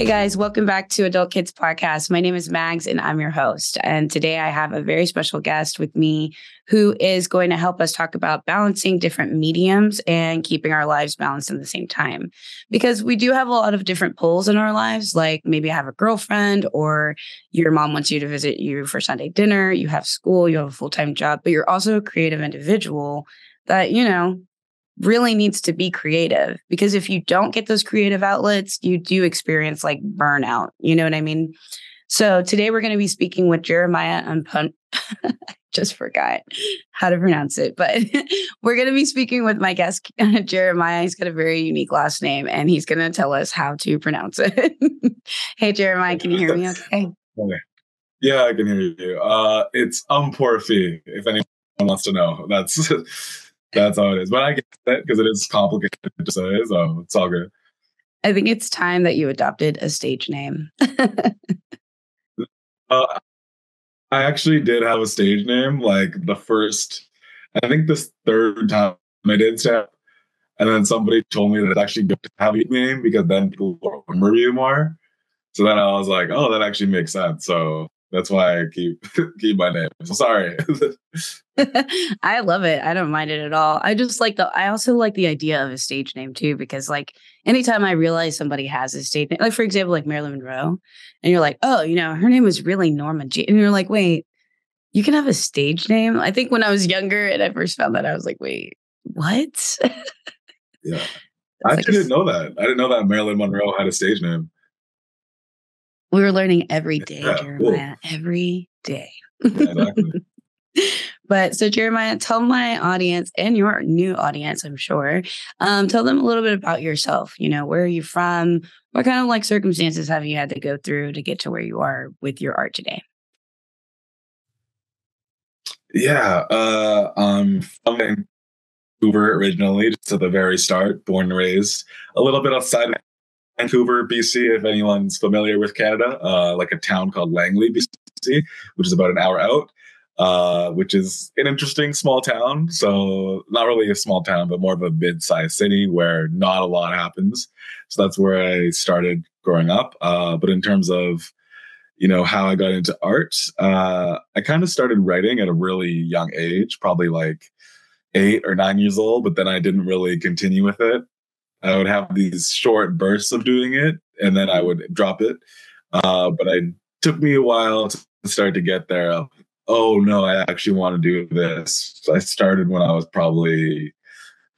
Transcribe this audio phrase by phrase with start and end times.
[0.00, 2.10] Hey guys, welcome back to Adult Kids Podcast.
[2.10, 3.76] My name is Mags and I'm your host.
[3.82, 6.34] And today I have a very special guest with me
[6.68, 11.16] who is going to help us talk about balancing different mediums and keeping our lives
[11.16, 12.30] balanced at the same time.
[12.70, 15.74] Because we do have a lot of different pulls in our lives, like maybe I
[15.74, 17.14] have a girlfriend or
[17.50, 20.68] your mom wants you to visit you for Sunday dinner, you have school, you have
[20.68, 23.26] a full time job, but you're also a creative individual
[23.66, 24.40] that, you know,
[25.00, 29.24] really needs to be creative because if you don't get those creative outlets, you do
[29.24, 30.70] experience like burnout.
[30.78, 31.54] You know what I mean?
[32.08, 34.72] So today we're going to be speaking with Jeremiah Unpun.
[35.72, 36.40] just forgot
[36.90, 38.02] how to pronounce it, but
[38.62, 40.10] we're going to be speaking with my guest
[40.44, 41.02] Jeremiah.
[41.02, 43.98] He's got a very unique last name, and he's going to tell us how to
[43.98, 44.76] pronounce it.
[45.56, 46.68] hey, Jeremiah, can you hear me?
[46.68, 47.08] Okay.
[47.38, 47.60] Okay.
[48.20, 49.20] Yeah, I can hear you.
[49.20, 51.00] Uh, it's Ukponrefe.
[51.06, 51.44] If anyone
[51.78, 52.92] wants to know, that's
[53.72, 54.30] that's how it is.
[54.30, 57.50] But I get it because it is complicated to say, so it's all good.
[58.22, 60.70] I think it's time that you adopted a stage name.
[62.90, 63.18] uh,
[64.10, 67.08] I actually did have a stage name, like the first,
[67.62, 68.96] I think this third time
[69.26, 69.90] I did step.
[70.58, 73.50] and then somebody told me that it's actually good to have a name because then
[73.50, 74.96] people remember you more.
[75.54, 77.46] So then I was like, oh, that actually makes sense.
[77.46, 79.04] So that's why I keep
[79.40, 79.88] keep my name.
[80.04, 80.56] So sorry.
[82.22, 82.82] I love it.
[82.82, 83.80] I don't mind it at all.
[83.82, 86.88] I just like the I also like the idea of a stage name too, because
[86.88, 87.12] like
[87.46, 90.78] anytime I realize somebody has a stage name, like for example, like Marilyn Monroe,
[91.22, 93.46] and you're like, oh, you know, her name was really Norma G.
[93.46, 94.26] And you're like, wait,
[94.92, 96.18] you can have a stage name?
[96.18, 98.76] I think when I was younger and I first found that, I was like, wait,
[99.04, 99.78] what?
[100.84, 101.02] yeah.
[101.66, 102.54] I actually didn't know that.
[102.58, 104.50] I didn't know that Marilyn Monroe had a stage name.
[106.12, 108.12] We were learning every day, yeah, Jeremiah, cool.
[108.12, 109.12] every day.
[109.44, 110.12] exactly.
[111.28, 115.22] but so Jeremiah, tell my audience and your new audience, I'm sure,
[115.60, 117.34] um, tell them a little bit about yourself.
[117.38, 118.62] You know, where are you from?
[118.92, 121.60] What kind of like circumstances have you had to go through to get to where
[121.60, 123.02] you are with your art today?
[125.92, 127.98] Yeah, uh, I'm from
[129.02, 131.84] Vancouver originally, just at the very start, born and raised,
[132.16, 132.94] a little bit outside of
[133.60, 138.42] Vancouver, BC, if anyone's familiar with Canada, uh, like a town called Langley, BC,
[138.76, 139.70] which is about an hour out,
[140.18, 142.70] uh, which is an interesting small town.
[142.70, 146.62] So, not really a small town, but more of a mid sized city where not
[146.62, 147.48] a lot happens.
[147.88, 149.94] So, that's where I started growing up.
[150.00, 151.30] Uh, but in terms of
[151.98, 155.52] you know how I got into art, uh, I kind of started writing at a
[155.52, 157.44] really young age, probably like
[158.14, 161.04] eight or nine years old, but then I didn't really continue with it.
[161.62, 165.36] I would have these short bursts of doing it, and then I would drop it.
[165.92, 166.64] Uh, but it
[167.02, 169.26] took me a while to start to get there.
[169.68, 172.00] oh no, I actually want to do this.
[172.02, 173.94] So I started when I was probably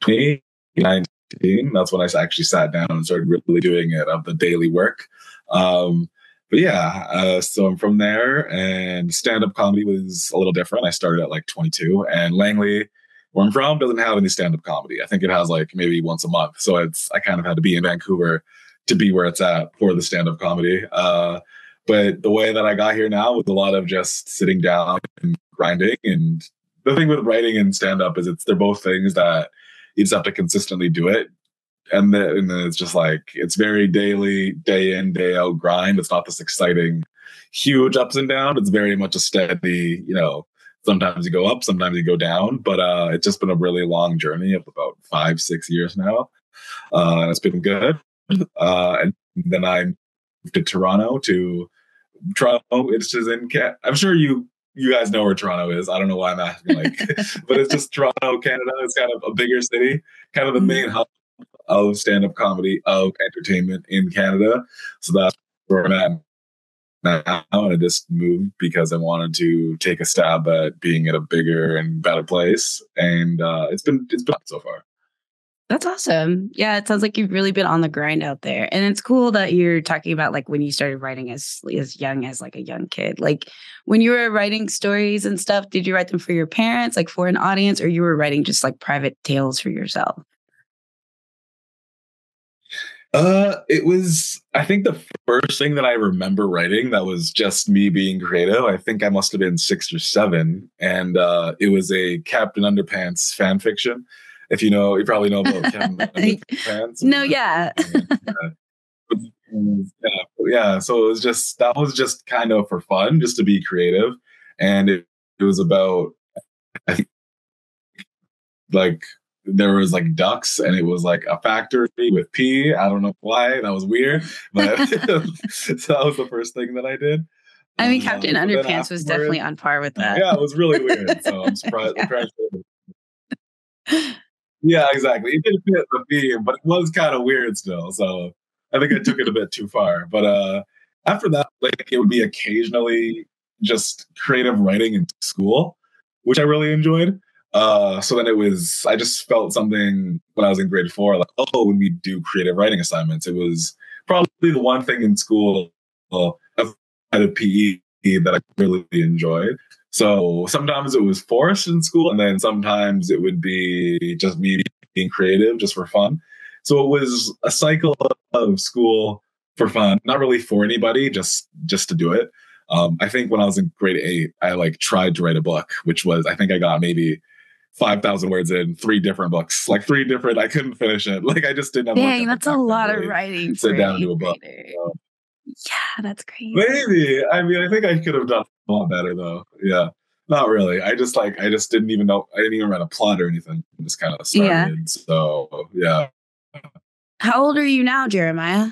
[0.01, 0.43] 20,
[0.77, 1.73] 19.
[1.73, 5.07] That's when I actually sat down and started really doing it of the daily work.
[5.51, 6.09] Um,
[6.51, 10.87] but yeah, uh, so I'm from there, and stand up comedy was a little different.
[10.87, 12.89] I started at like 22, and Langley
[13.33, 15.03] where I'm from doesn't have any stand up comedy.
[15.03, 16.61] I think it has like maybe once a month.
[16.61, 18.45] So it's I kind of had to be in Vancouver
[18.87, 20.85] to be where it's at for the stand up comedy.
[20.93, 21.41] Uh,
[21.87, 25.01] but the way that I got here now was a lot of just sitting down
[25.23, 25.97] and grinding.
[26.05, 26.43] And
[26.85, 29.51] the thing with writing and stand up is it's they're both things that
[29.97, 31.29] you just have to consistently do it.
[31.91, 35.99] And then, and then it's just like it's very daily, day in, day out grind.
[35.99, 37.03] It's not this exciting,
[37.53, 38.59] huge ups and downs.
[38.59, 40.47] It's very much a steady, you know,
[40.85, 42.59] sometimes you go up, sometimes you go down.
[42.59, 46.31] But uh, it's just been a really long journey of about five, six years now.
[46.93, 47.99] Uh, and it's been good.
[48.57, 51.71] Uh, and then I moved to Toronto to
[52.37, 52.89] Toronto.
[52.91, 53.77] It's just in Cat.
[53.85, 55.89] I'm sure you you guys know where Toronto is.
[55.89, 56.99] I don't know why I'm asking, like,
[57.47, 58.71] but it's just Toronto, Canada.
[58.81, 61.09] It's kind of a bigger city, kind of the main hub
[61.67, 64.65] of stand-up comedy, of entertainment in Canada.
[65.01, 66.13] So that's where I'm at
[67.03, 71.15] now and I just moved because I wanted to take a stab at being at
[71.15, 72.83] a bigger and better place.
[72.97, 74.85] And uh, it's been it's been so far.
[75.69, 76.51] That's awesome.
[76.53, 78.69] Yeah, it sounds like you've really been on the grind out there.
[78.73, 82.27] And it's cool that you're talking about like when you started writing as as young
[82.27, 83.19] as like a young kid.
[83.19, 83.49] Like
[83.87, 87.09] when you were writing stories and stuff, did you write them for your parents, like
[87.09, 90.23] for an audience, or you were writing just like private tales for yourself?
[93.15, 97.69] Uh, it was, I think the first thing that I remember writing that was just
[97.69, 98.65] me being creative.
[98.65, 100.71] I think I must have been six or seven.
[100.79, 104.07] And uh, it was a Captain Underpants fan fiction.
[104.49, 107.03] If you know, you probably know about Captain Underpants.
[107.03, 107.73] No, yeah.
[107.93, 108.51] yeah.
[110.47, 110.79] Yeah.
[110.79, 114.15] So it was just, that was just kind of for fun, just to be creative.
[114.59, 115.07] And it,
[115.39, 116.13] it was about,
[116.87, 117.09] I think,
[118.73, 119.05] like
[119.45, 122.73] there was like ducks and it was like a factory with P.
[122.75, 123.61] I don't know why.
[123.61, 124.23] That was weird.
[124.53, 127.27] But so that was the first thing that I did.
[127.79, 130.19] I mean, Captain um, Underpants was definitely on par with that.
[130.19, 131.23] Yeah, it was really weird.
[131.25, 131.97] So I'm surprised.
[133.91, 134.13] yeah.
[134.63, 135.33] yeah, exactly.
[135.33, 137.91] It didn't fit the theme, but it was kind of weird still.
[137.93, 138.33] So
[138.73, 140.07] I think I took it a bit too far.
[140.07, 140.63] But uh
[141.07, 143.27] after that, like it would be occasionally
[143.63, 145.79] just creative writing in school,
[146.23, 147.21] which I really enjoyed.
[147.55, 151.17] Uh, so then it was, I just felt something when I was in grade four,
[151.19, 153.75] like, oh, when we do creative writing assignments, it was
[154.07, 155.71] probably the one thing in school
[156.11, 156.75] uh, of
[157.35, 159.57] PE that I really enjoyed.
[159.91, 164.63] So sometimes it was forced in school, and then sometimes it would be just me
[164.95, 166.21] being creative just for fun.
[166.63, 167.97] So it was a cycle
[168.33, 169.23] of school
[169.57, 172.31] for fun, not really for anybody, just just to do it.
[172.71, 175.43] Um, I think when I was in grade eight, I like tried to write a
[175.43, 177.21] book, which was I think I got maybe
[177.75, 180.39] 5,000 words in three different books, like three different.
[180.39, 181.23] I couldn't finish it.
[181.33, 181.97] Like I just didn't have.
[181.97, 183.55] Dang, that's a lot of writing.
[183.55, 184.39] Sit down and do a book.
[184.43, 184.93] So.
[185.47, 186.55] Yeah, that's crazy.
[186.55, 187.25] Maybe.
[187.25, 189.45] I mean, I think I could have done a lot better though.
[189.63, 189.89] Yeah.
[190.29, 190.81] Not really.
[190.81, 193.29] I just like I just didn't even know I didn't even write a plot or
[193.29, 193.65] anything.
[193.79, 194.49] I just kind of started.
[194.49, 194.75] Yeah.
[194.87, 196.09] So yeah.
[197.21, 198.69] How old are you now, Jeremiah?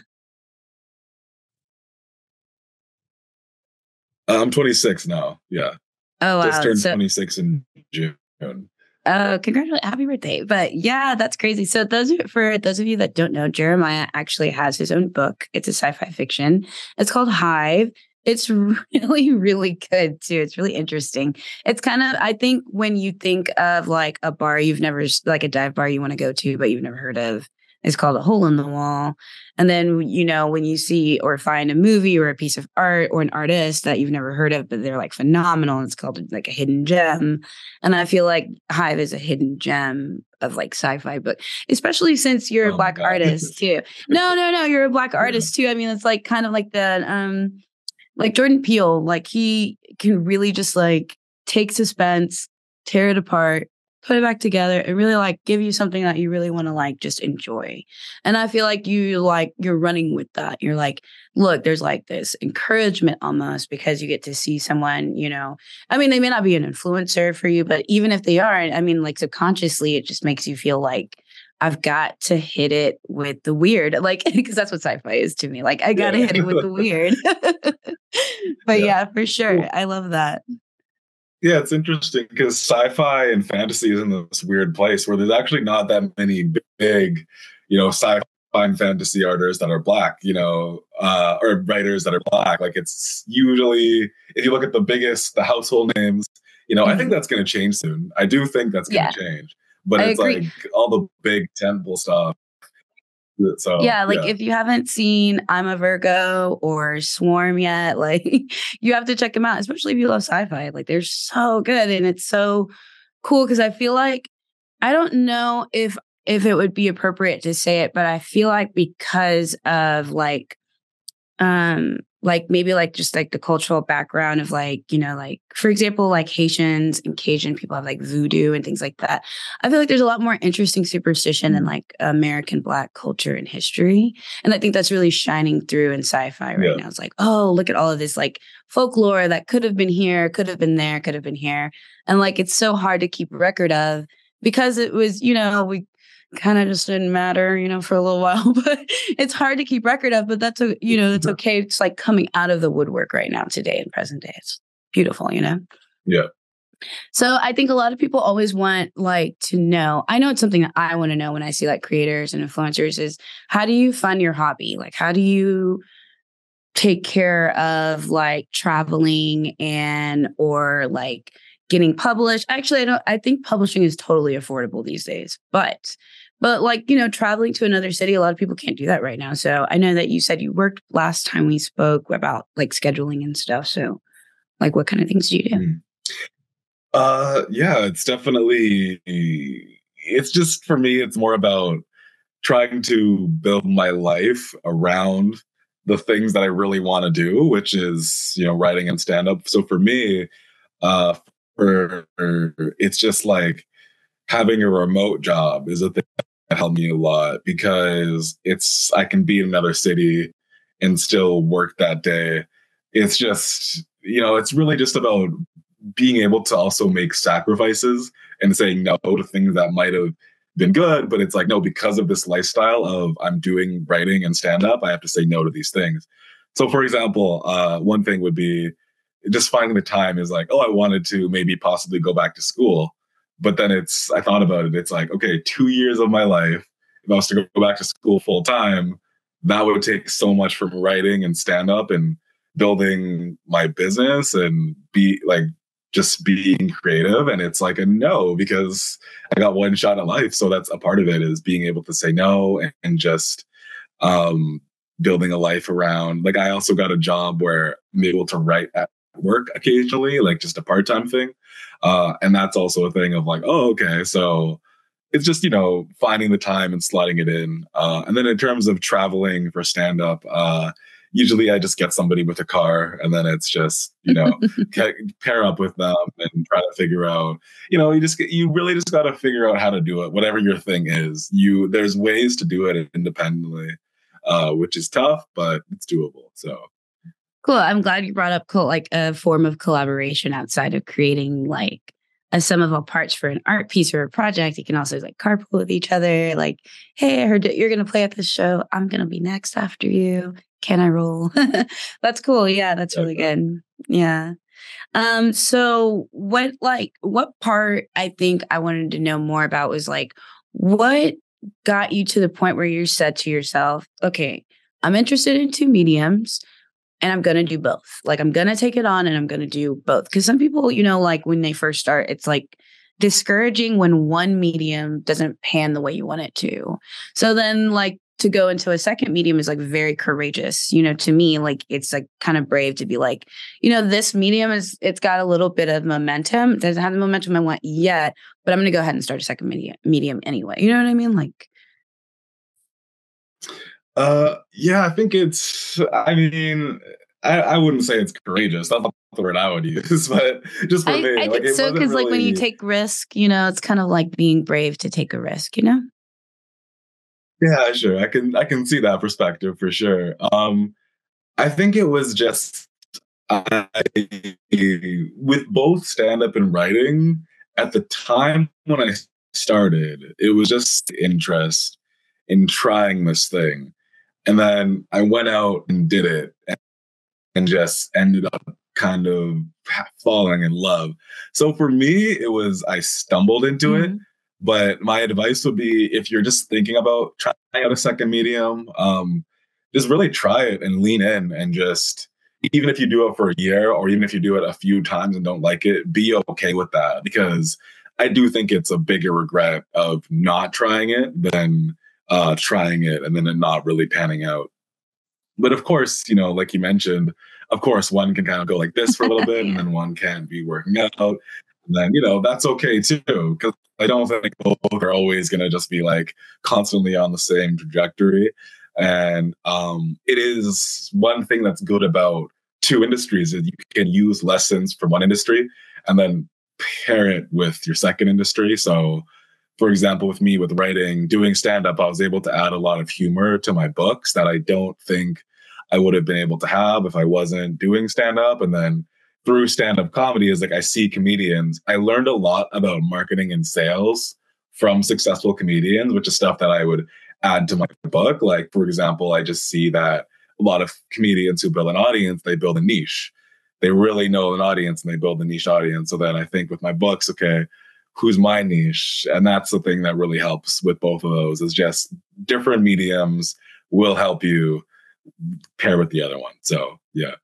[4.29, 5.41] I'm 26 now.
[5.51, 5.75] Yeah.
[6.21, 6.45] Oh wow.
[6.47, 8.17] Just turned so, 26 in June.
[9.07, 9.89] Oh, congratulations.
[9.89, 10.45] Happy birthday.
[10.45, 11.65] But yeah, that's crazy.
[11.65, 15.47] So those for those of you that don't know, Jeremiah actually has his own book.
[15.53, 16.67] It's a sci-fi fiction.
[16.99, 17.91] It's called Hive.
[18.25, 18.51] It's
[18.93, 20.41] really, really good too.
[20.41, 21.35] It's really interesting.
[21.65, 25.45] It's kind of, I think, when you think of like a bar you've never, like
[25.45, 27.49] a dive bar you want to go to, but you've never heard of,
[27.83, 29.15] it's called a hole in the wall.
[29.57, 32.69] And then, you know, when you see or find a movie or a piece of
[32.77, 36.21] art or an artist that you've never heard of, but they're like phenomenal, it's called
[36.31, 37.41] like a hidden gem.
[37.83, 42.51] And I feel like Hive is a hidden gem of like sci-fi book, especially since
[42.51, 43.81] you're oh a black artist too.
[44.09, 45.69] No, no, no, you're a black artist too.
[45.69, 47.61] I mean, it's like kind of like the um
[48.17, 51.17] like Jordan Peele, like he can really just like
[51.47, 52.49] take suspense,
[52.85, 53.69] tear it apart,
[54.03, 56.73] put it back together and really like give you something that you really want to
[56.73, 57.83] like just enjoy.
[58.25, 60.63] And I feel like you like you're running with that.
[60.63, 61.03] You're like,
[61.37, 65.57] look, there's like this encouragement almost because you get to see someone, you know,
[65.91, 68.55] I mean, they may not be an influencer for you, but even if they are,
[68.55, 71.23] I mean, like subconsciously, it just makes you feel like
[71.61, 75.35] I've got to hit it with the weird, like, because that's what sci fi is
[75.37, 75.63] to me.
[75.63, 76.27] Like, I got to yeah.
[76.27, 77.15] hit it with the weird.
[78.67, 78.87] but yeah.
[78.87, 79.69] yeah, for sure.
[79.73, 80.43] I love that.
[81.43, 85.63] Yeah, it's interesting because sci-fi and fantasy is in this weird place where there's actually
[85.63, 87.27] not that many big,
[87.69, 88.21] you know, sci-fi
[88.53, 92.61] and fantasy artists that are black, you know, uh, or writers that are black.
[92.61, 96.27] Like it's usually, if you look at the biggest, the household names,
[96.69, 96.91] you know, mm-hmm.
[96.91, 97.15] I think mm-hmm.
[97.15, 98.11] that's going to change soon.
[98.19, 99.29] I do think that's going to yeah.
[99.29, 100.41] change, but I it's agree.
[100.41, 102.37] like all the big temple stuff
[103.57, 104.31] so yeah, like yeah.
[104.31, 108.25] if you haven't seen I'm a Virgo or Swarm yet, like
[108.81, 110.71] you have to check them out, especially if you love sci-fi.
[110.71, 112.69] Like they're so good and it's so
[113.23, 114.29] cool because I feel like
[114.83, 115.97] I don't know if
[116.27, 120.57] if it would be appropriate to say it, but I feel like because of like
[121.39, 125.71] um like maybe like just like the cultural background of like you know like for
[125.71, 129.25] example like haitians and cajun people have like voodoo and things like that
[129.63, 133.49] i feel like there's a lot more interesting superstition than like american black culture and
[133.49, 134.13] history
[134.45, 136.75] and i think that's really shining through in sci-fi right yeah.
[136.75, 139.89] now it's like oh look at all of this like folklore that could have been
[139.89, 141.71] here could have been there could have been here
[142.07, 144.05] and like it's so hard to keep record of
[144.43, 145.87] because it was you know we
[146.37, 148.53] kind of just didn't matter, you know, for a little while.
[148.53, 148.81] But
[149.19, 150.29] it's hard to keep record of.
[150.29, 151.33] But that's a, you know, that's mm-hmm.
[151.33, 151.59] okay.
[151.61, 154.35] It's like coming out of the woodwork right now, today in present day.
[154.37, 154.61] It's
[154.93, 155.59] beautiful, you know.
[156.07, 156.27] Yeah.
[157.13, 160.05] So I think a lot of people always want like to know.
[160.09, 162.43] I know it's something that I want to know when I see like creators and
[162.43, 163.19] influencers is
[163.49, 164.77] how do you fund your hobby?
[164.79, 165.83] Like how do you
[166.75, 171.33] take care of like traveling and or like
[171.71, 172.45] getting published.
[172.51, 175.39] Actually, I don't I think publishing is totally affordable these days.
[175.53, 175.97] But
[176.41, 179.03] but like, you know, traveling to another city, a lot of people can't do that
[179.03, 179.35] right now.
[179.35, 183.23] So I know that you said you worked last time we spoke about like scheduling
[183.25, 183.67] and stuff.
[183.67, 184.01] So
[184.59, 185.57] like what kind of things do you do?
[185.57, 185.73] Hmm.
[186.93, 191.79] Uh yeah, it's definitely it's just for me, it's more about
[192.43, 195.37] trying to build my life around
[195.87, 199.29] the things that I really want to do, which is, you know, writing and stand
[199.29, 199.49] up.
[199.49, 200.29] So for me,
[200.83, 201.15] uh,
[201.61, 203.67] or, or it's just like
[204.29, 206.05] having a remote job is a thing
[206.49, 210.33] that helped me a lot because it's I can be in another city
[210.81, 212.45] and still work that day.
[212.93, 215.31] It's just you know, it's really just about
[215.95, 220.15] being able to also make sacrifices and saying no to things that might have
[220.57, 224.37] been good, but it's like, no, because of this lifestyle of I'm doing writing and
[224.37, 226.07] stand up, I have to say no to these things.
[226.57, 228.71] So, for example, uh, one thing would be
[229.31, 232.43] just finding the time is like, oh, I wanted to maybe possibly go back to
[232.43, 232.95] school.
[233.39, 234.75] But then it's, I thought about it.
[234.75, 236.67] It's like, okay, two years of my life,
[237.05, 238.99] if I was to go back to school full time,
[239.43, 242.17] that would take so much from writing and stand up and
[242.57, 245.45] building my business and be like
[245.93, 248.99] just being creative and it's like a no because
[249.37, 251.83] i got one shot at life so that's a part of it is being able
[251.83, 253.45] to say no and, and just
[254.01, 254.61] um
[255.01, 258.69] building a life around like i also got a job where i'm able to write
[258.75, 261.31] at work occasionally like just a part-time thing
[261.83, 264.61] uh and that's also a thing of like oh okay so
[265.13, 268.39] it's just you know finding the time and slotting it in uh and then in
[268.39, 270.71] terms of traveling for stand up uh
[271.13, 274.39] usually I just get somebody with a car and then it's just, you know,
[275.21, 277.39] pair up with them and try to figure out,
[277.69, 280.13] you know, you just you really just got to figure out how to do it,
[280.13, 281.29] whatever your thing is.
[281.33, 283.77] You, there's ways to do it independently,
[284.27, 286.31] uh, which is tough, but it's doable.
[286.35, 286.59] So.
[287.43, 287.57] Cool.
[287.57, 291.81] I'm glad you brought up co- like a form of collaboration outside of creating like
[292.33, 294.59] a sum of all parts for an art piece or a project.
[294.59, 296.35] You can also like carpool with each other.
[296.37, 296.59] Like,
[296.97, 298.65] hey, I heard you're going to play at this show.
[298.73, 301.31] I'm going to be next after you can I roll?
[302.03, 302.49] that's cool.
[302.49, 303.61] Yeah, that's really good.
[303.89, 304.35] Yeah.
[304.95, 309.89] Um, so what like what part I think I wanted to know more about was
[309.89, 310.15] like
[310.53, 311.15] what
[311.65, 314.45] got you to the point where you said to yourself, okay,
[314.83, 316.41] I'm interested in two mediums
[317.01, 318.01] and I'm going to do both.
[318.05, 320.11] Like I'm going to take it on and I'm going to do both.
[320.11, 322.57] Cuz some people, you know, like when they first start, it's like
[322.99, 326.79] discouraging when one medium doesn't pan the way you want it to.
[327.15, 330.95] So then like to go into a second medium is like very courageous you know
[330.95, 333.27] to me like it's like kind of brave to be like
[333.63, 336.93] you know this medium is it's got a little bit of momentum it doesn't have
[336.93, 338.15] the momentum i want yet
[338.45, 340.77] but i'm going to go ahead and start a second medium medium anyway you know
[340.77, 341.49] what i mean like
[343.97, 346.81] uh yeah i think it's i mean
[347.23, 348.71] I, I wouldn't say it's courageous.
[348.71, 351.73] That's not the word I would use, but just for I, me, I like, so
[351.73, 352.05] because really...
[352.05, 355.13] like when you take risk, you know, it's kind of like being brave to take
[355.13, 355.83] a risk, you know.
[357.41, 357.99] Yeah, sure.
[357.99, 360.15] I can I can see that perspective for sure.
[360.33, 360.75] Um,
[361.39, 362.69] I think it was just
[363.31, 363.67] I,
[365.17, 367.25] with both stand up and writing
[367.57, 368.93] at the time when I
[369.33, 371.79] started, it was just interest
[372.29, 373.73] in trying this thing.
[374.27, 376.59] And then I went out and did it and,
[377.35, 379.37] and just ended up kind of
[380.03, 380.93] falling in love.
[381.33, 383.95] So for me, it was I stumbled into mm-hmm.
[383.95, 384.01] it
[384.41, 388.71] but my advice would be if you're just thinking about trying out a second medium,
[388.79, 389.25] um,
[389.75, 392.09] just really try it and lean in and just
[392.53, 394.55] even if you do it for a year or even if you do it a
[394.55, 397.59] few times and don't like it, be okay with that because
[397.99, 401.77] I do think it's a bigger regret of not trying it than
[402.11, 404.51] uh, trying it and then it not really panning out.
[405.39, 407.15] But of course, you know, like you mentioned,
[407.51, 409.73] of course, one can kind of go like this for a little bit and then
[409.73, 410.93] one can be working out.
[410.99, 411.19] And
[411.69, 415.49] then you know that's okay too because i don't think both are always going to
[415.49, 418.31] just be like constantly on the same trajectory.
[418.79, 422.31] And um, it is one thing that's good about
[422.63, 425.49] two industries is you can use lessons from one industry
[425.87, 426.29] and then
[426.87, 428.57] pair it with your second industry.
[428.57, 429.03] So
[429.61, 432.59] for example with me with writing doing stand up i was able to add a
[432.59, 435.23] lot of humor to my books that i don't think
[435.71, 438.85] i would have been able to have if i wasn't doing stand up and then
[439.25, 441.61] through stand-up comedy is like I see comedians.
[441.67, 444.17] I learned a lot about marketing and sales
[444.53, 446.87] from successful comedians, which is stuff that I would
[447.23, 448.23] add to my book.
[448.23, 450.07] Like, for example, I just see that
[450.39, 453.13] a lot of comedians who build an audience, they build a niche.
[453.61, 455.91] They really know an audience and they build a niche audience.
[455.91, 457.45] So then I think with my books, okay,
[458.01, 459.07] who's my niche?
[459.13, 463.37] And that's the thing that really helps with both of those is just different mediums
[463.71, 464.63] will help you
[465.59, 466.35] pair with the other one.
[466.43, 467.15] So yeah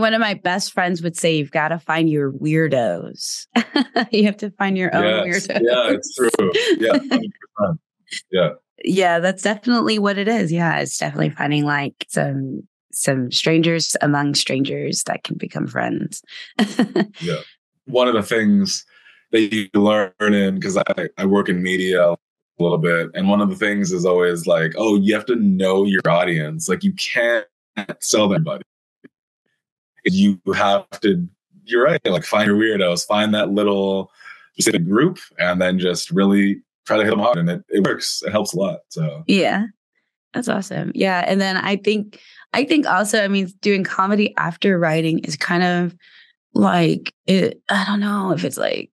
[0.00, 3.46] one of my best friends would say you've got to find your weirdos.
[4.10, 5.46] you have to find your own yes.
[5.46, 5.60] weirdos.
[5.62, 6.52] Yeah, it's true.
[6.78, 7.78] Yeah, 100%.
[8.32, 8.48] yeah.
[8.82, 10.50] Yeah, that's definitely what it is.
[10.50, 16.22] Yeah, it's definitely finding like some some strangers among strangers that can become friends.
[17.20, 17.36] yeah.
[17.90, 18.84] One of the things
[19.32, 22.16] that you learn in because I, I work in media a
[22.58, 25.84] little bit, and one of the things is always like, oh, you have to know
[25.84, 26.68] your audience.
[26.68, 27.46] Like you can't
[28.00, 28.64] sell everybody
[30.04, 31.26] you have to
[31.64, 34.10] you're right like find your weirdos find that little
[34.54, 38.22] specific group and then just really try to hit them hard and it, it works.
[38.26, 39.22] It helps a lot so.
[39.26, 39.66] Yeah.
[40.34, 40.92] That's awesome.
[40.94, 42.20] Yeah and then i think
[42.52, 45.94] i think also i mean doing comedy after writing is kind of
[46.54, 48.90] like it i don't know if it's like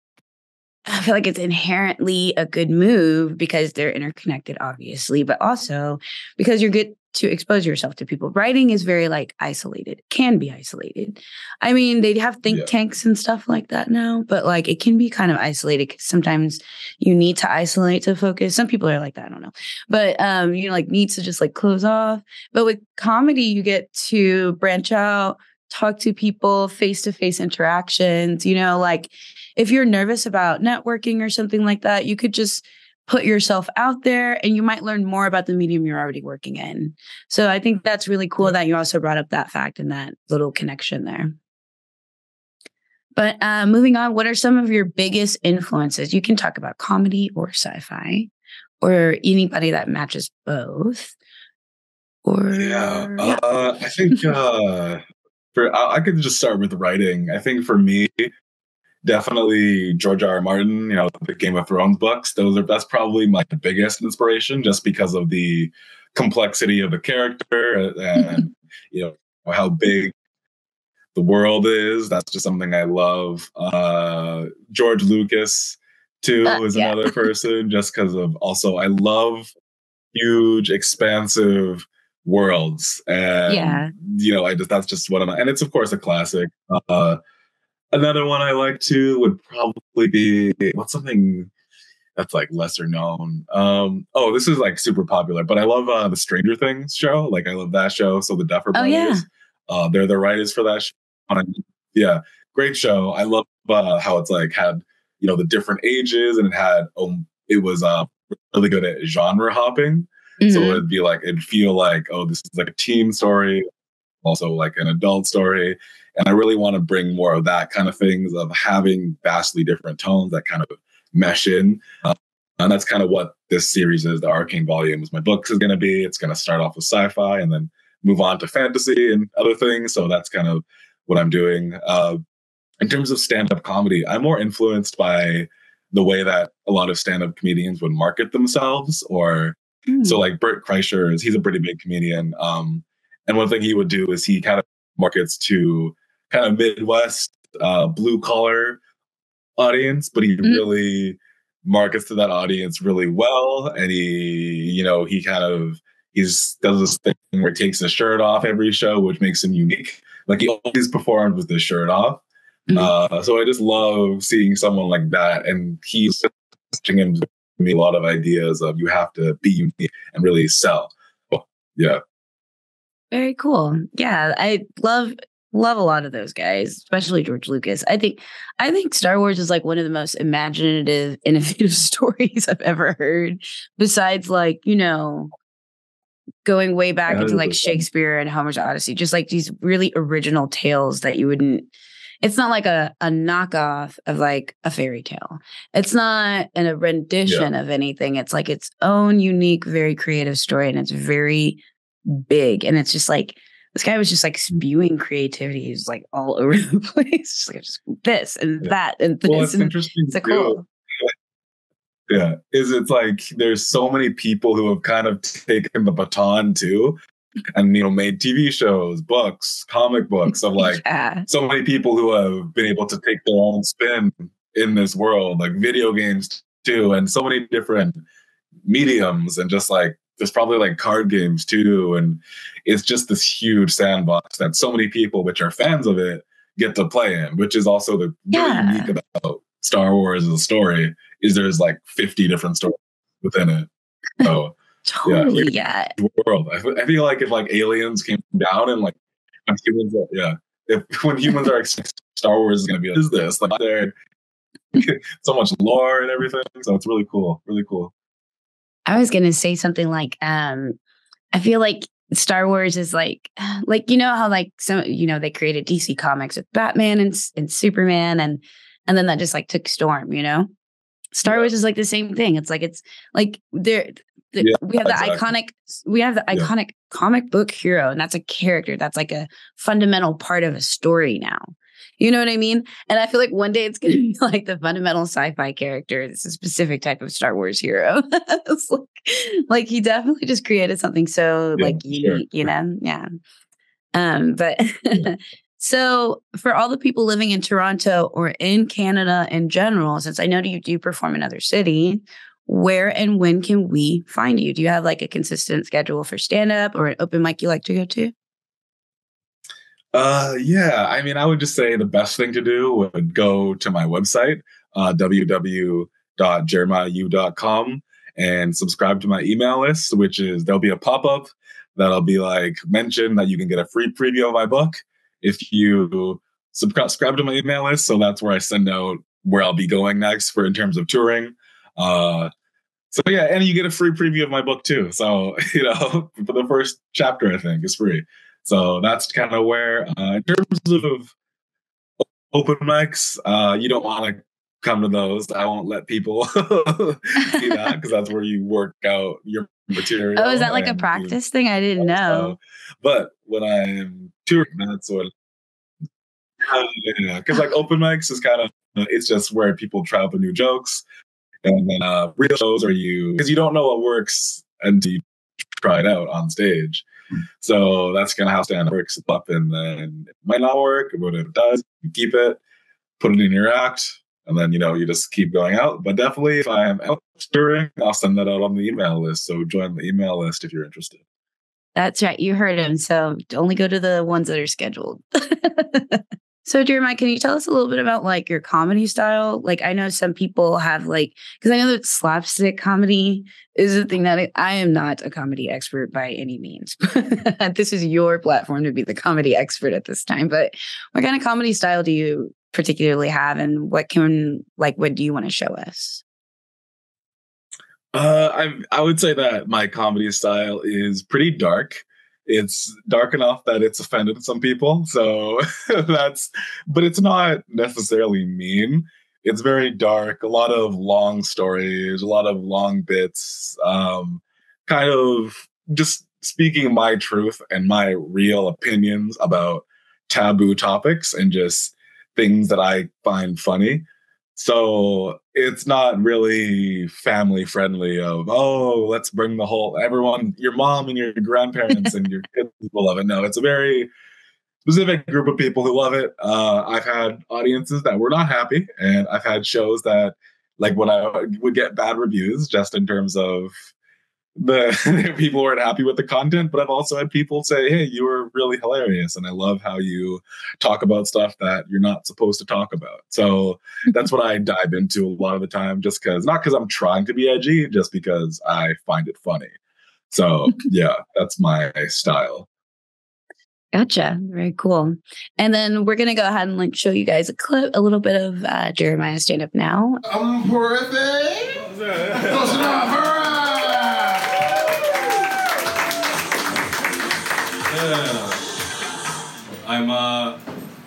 [0.89, 5.99] I feel like it's inherently a good move because they're interconnected, obviously, but also
[6.37, 8.29] because you get to expose yourself to people.
[8.29, 11.19] Writing is very like isolated, can be isolated.
[11.61, 12.65] I mean, they have think yeah.
[12.65, 16.05] tanks and stuff like that now, but like it can be kind of isolated because
[16.05, 16.59] sometimes
[16.99, 18.55] you need to isolate to focus.
[18.55, 19.53] Some people are like that, I don't know.
[19.89, 22.21] But um, you know, like need to just like close off.
[22.53, 25.37] But with comedy, you get to branch out,
[25.69, 29.11] talk to people, face to face interactions, you know, like
[29.55, 32.65] if you're nervous about networking or something like that, you could just
[33.07, 36.57] put yourself out there and you might learn more about the medium you're already working
[36.57, 36.93] in.
[37.29, 40.13] So I think that's really cool that you also brought up that fact and that
[40.29, 41.31] little connection there.
[43.15, 46.13] But uh, moving on, what are some of your biggest influences?
[46.13, 48.29] You can talk about comedy or sci fi
[48.81, 51.15] or anybody that matches both.
[52.23, 53.39] Or yeah, yeah.
[53.41, 54.99] Uh, I think uh,
[55.57, 57.31] for I, I could just start with writing.
[57.31, 58.09] I think for me,
[59.05, 60.35] definitely George R.
[60.35, 60.41] R.
[60.41, 62.35] Martin, you know, the Game of Thrones books.
[62.35, 65.71] Those are that's probably my biggest inspiration, just because of the
[66.13, 68.55] complexity of the character and
[68.91, 70.11] you know how big
[71.15, 72.07] the world is.
[72.07, 73.49] That's just something I love.
[73.55, 75.75] Uh, George Lucas
[76.21, 76.91] too uh, is yeah.
[76.91, 79.51] another person, just because of also I love
[80.13, 81.87] huge, expansive
[82.27, 83.89] worlds, and yeah.
[84.17, 85.29] you know, I just that's just what I'm.
[85.29, 86.49] And it's of course a classic.
[86.87, 87.17] Uh,
[87.91, 91.49] Another one I like too would probably be what's something
[92.17, 93.45] that's like lesser known.
[93.53, 97.29] Um, oh, this is like super popular, but I love uh, the Stranger Things show.
[97.31, 98.19] Like I love that show.
[98.19, 99.15] So the Duffer Brothers, oh, yeah.
[99.69, 101.41] uh, they're the writers for that show.
[101.93, 102.21] Yeah,
[102.53, 103.11] great show.
[103.11, 104.81] I love uh, how it's like had
[105.19, 108.05] you know the different ages and it had um, it was uh
[108.53, 110.07] really good at genre hopping.
[110.41, 110.53] Mm-hmm.
[110.53, 113.65] So it'd be like it'd feel like oh this is like a teen story,
[114.23, 115.77] also like an adult story,
[116.15, 119.63] and I really want to bring more of that kind of things of having vastly
[119.63, 120.77] different tones that kind of
[121.13, 121.79] mesh in.
[122.03, 122.13] Uh,
[122.59, 125.13] and that's kind of what this series is, the Arcane Volumes.
[125.13, 127.69] My books is going to be, it's going to start off with sci-fi and then
[128.03, 129.93] move on to fantasy and other things.
[129.93, 130.63] So that's kind of
[131.05, 131.79] what I'm doing.
[131.85, 132.17] Uh,
[132.79, 135.47] in terms of stand-up comedy, I'm more influenced by
[135.91, 139.55] the way that a lot of stand-up comedians would market themselves or
[140.03, 142.33] so like Bert Kreischer is he's a pretty big comedian.
[142.39, 142.83] Um,
[143.27, 144.65] and one thing he would do is he kind of
[144.97, 145.95] markets to
[146.31, 148.79] kind of Midwest uh, blue collar
[149.57, 150.45] audience, but he mm-hmm.
[150.45, 151.17] really
[151.65, 153.67] markets to that audience really well.
[153.75, 155.79] And he, you know, he kind of
[156.13, 159.53] he's does this thing where he takes his shirt off every show, which makes him
[159.53, 160.01] unique.
[160.27, 162.19] Like he always performed with his shirt off.
[162.69, 162.77] Mm-hmm.
[162.77, 166.21] Uh, so I just love seeing someone like that, and he's
[166.73, 167.15] teaching him
[167.59, 170.91] me a lot of ideas of you have to be unique and really sell.
[171.31, 171.99] Oh, yeah.
[173.11, 173.79] Very cool.
[173.93, 175.13] Yeah, I love
[175.53, 177.83] love a lot of those guys, especially George Lucas.
[177.87, 178.19] I think
[178.59, 182.95] I think Star Wars is like one of the most imaginative, innovative stories I've ever
[182.99, 183.41] heard.
[183.77, 185.29] Besides, like you know,
[186.45, 191.01] going way back into like Shakespeare and Homer's Odyssey, just like these really original tales
[191.01, 191.65] that you wouldn't.
[192.21, 195.39] It's not like a, a knockoff of like a fairy tale.
[195.73, 197.61] It's not an, a rendition yeah.
[197.61, 198.15] of anything.
[198.15, 201.63] It's like its own unique, very creative story, and it's very
[202.27, 202.63] big.
[202.63, 203.37] And it's just like
[203.73, 205.63] this guy was just like spewing creativity.
[205.63, 208.69] He's like all over the place, just like just this and yeah.
[208.69, 209.29] that and this.
[209.29, 210.05] Well, it's and interesting.
[210.07, 210.59] It's cool.
[210.59, 210.67] Oh.
[212.09, 216.53] Yeah, is it's like there's so many people who have kind of taken the baton
[216.53, 216.97] too,
[217.55, 221.23] and you know made TV shows, books, comic books of like yeah.
[221.27, 224.11] so many people who have been able to take their own spin
[224.55, 227.95] in this world, like video games too, and so many different
[228.65, 232.19] mediums, and just like there's probably like card games too and
[232.65, 236.25] it's just this huge sandbox that so many people which are fans of it
[236.57, 238.61] get to play in which is also the yeah.
[238.61, 242.75] really unique about star wars as a story is there's like 50 different stories
[243.21, 243.69] within it
[244.23, 244.55] so
[244.87, 246.07] totally yeah, yeah.
[246.25, 248.95] world I, I, feel like if like aliens came down and like
[249.65, 250.33] humans are, yeah
[250.67, 251.63] if when humans are
[252.15, 253.93] star wars is going to be like, is this like there
[255.23, 257.93] so much lore and everything so it's really cool really cool
[258.87, 260.79] I was going to say something like, um,
[261.33, 263.29] I feel like Star Wars is like,
[263.67, 267.13] like you know how like some you know they created DC Comics with Batman and
[267.35, 268.41] and Superman and
[268.87, 270.47] and then that just like took storm, you know.
[271.13, 271.37] Star.
[271.37, 272.35] Wars is like the same thing.
[272.35, 272.81] It's like it's
[273.13, 273.89] like there
[274.37, 275.17] the, yeah, we have the exactly.
[275.17, 275.49] iconic
[275.85, 276.35] we have the yeah.
[276.35, 280.61] iconic comic book hero and that's a character that's like a fundamental part of a
[280.61, 281.39] story now
[281.99, 282.63] you know what I mean?
[282.89, 285.99] And I feel like one day it's going to be like the fundamental sci-fi character.
[286.03, 288.03] It's a specific type of Star Wars hero.
[288.69, 288.81] like,
[289.49, 292.39] like, he definitely just created something so yeah, like unique, sure.
[292.39, 292.77] you know?
[292.81, 293.07] Yeah.
[293.95, 294.61] Um, but
[295.59, 300.27] So, for all the people living in Toronto or in Canada in general, since I
[300.27, 301.99] know you do perform in other city,
[302.47, 304.53] where and when can we find you?
[304.53, 307.47] Do you have like a consistent schedule for stand up or an open mic you
[307.47, 308.11] like to go to?
[309.93, 313.53] Uh, yeah, I mean, I would just say the best thing to do would go
[313.55, 314.41] to my website,
[314.75, 317.83] uh, www.jeremiahu.com,
[318.17, 321.27] and subscribe to my email list, which is there'll be a pop up
[321.77, 324.77] that'll be like mention that you can get a free preview of my book
[325.21, 327.85] if you subscribe to my email list.
[327.85, 330.87] So that's where I send out where I'll be going next for in terms of
[330.87, 331.35] touring.
[331.77, 332.29] Uh,
[332.89, 334.91] so yeah, and you get a free preview of my book too.
[334.91, 338.05] So you know, for the first chapter, I think is free.
[338.43, 341.13] So that's kind of where, uh, in terms of
[342.33, 344.23] open mics, uh, you don't want to
[344.61, 345.29] come to those.
[345.31, 350.23] I won't let people see that because that's where you work out your material.
[350.23, 351.49] Oh, is that like a practice thing?
[351.49, 352.39] I didn't know.
[352.81, 355.07] But when I'm touring, that's what.
[356.53, 356.63] Uh,
[356.99, 360.19] yeah, because like open mics is kind of it's just where people try out the
[360.19, 360.83] new jokes,
[361.47, 365.01] and then uh, real shows are you because you don't know what works until you
[365.61, 366.83] try it out on stage.
[367.09, 367.21] Hmm.
[367.39, 370.93] So that's kind of how stand up works up, and then it might not work,
[370.99, 372.39] but if it does, you keep it,
[372.99, 373.85] put it in your act,
[374.25, 375.83] and then you know you just keep going out.
[375.83, 379.25] But definitely, if I am out touring, I'll send that out on the email list.
[379.25, 380.99] So join the email list if you're interested.
[381.75, 382.19] That's right.
[382.19, 382.75] You heard him.
[382.77, 385.01] So only go to the ones that are scheduled.
[386.47, 389.41] so, Jeremiah, can you tell us a little bit about like your comedy style?
[389.41, 393.83] Like, I know some people have like, because I know that slapstick comedy is a
[393.83, 396.77] thing that I, I am not a comedy expert by any means.
[397.53, 400.29] this is your platform to be the comedy expert at this time.
[400.29, 400.53] But
[400.93, 405.03] what kind of comedy style do you particularly have, and what can like what do
[405.03, 406.01] you want to show us?
[407.93, 411.83] Uh, I I would say that my comedy style is pretty dark.
[412.27, 414.85] It's dark enough that it's offended some people.
[414.85, 415.39] So
[415.87, 416.29] that's,
[416.67, 418.85] but it's not necessarily mean.
[419.23, 420.23] It's very dark.
[420.23, 423.57] A lot of long stories, a lot of long bits.
[423.63, 424.21] Um,
[424.67, 429.65] kind of just speaking my truth and my real opinions about
[430.09, 431.75] taboo topics and just
[432.15, 433.83] things that I find funny.
[434.35, 440.89] So it's not really family friendly of, oh, let's bring the whole everyone, your mom
[440.89, 443.05] and your grandparents and your kids will love it.
[443.05, 443.89] No, it's a very
[444.61, 446.15] specific group of people who love it.
[446.21, 450.15] Uh, I've had audiences that were not happy, and I've had shows that,
[450.57, 453.51] like, when I would get bad reviews, just in terms of
[454.37, 458.05] the people weren't happy with the content, but I've also had people say, "Hey, you
[458.05, 460.21] were really hilarious, and I love how you
[460.59, 463.59] talk about stuff that you're not supposed to talk about." So
[463.93, 466.67] that's what I dive into a lot of the time, just because not because I'm
[466.67, 469.49] trying to be edgy, just because I find it funny.
[470.11, 472.47] So yeah, that's my style.
[473.73, 474.17] Gotcha.
[474.21, 474.95] Very cool.
[475.37, 477.99] And then we're gonna go ahead and like show you guys a clip, a little
[477.99, 479.97] bit of uh, Jeremiah stand up now.
[480.11, 480.49] I'm
[487.77, 488.33] Yeah.
[489.67, 490.39] I'm uh,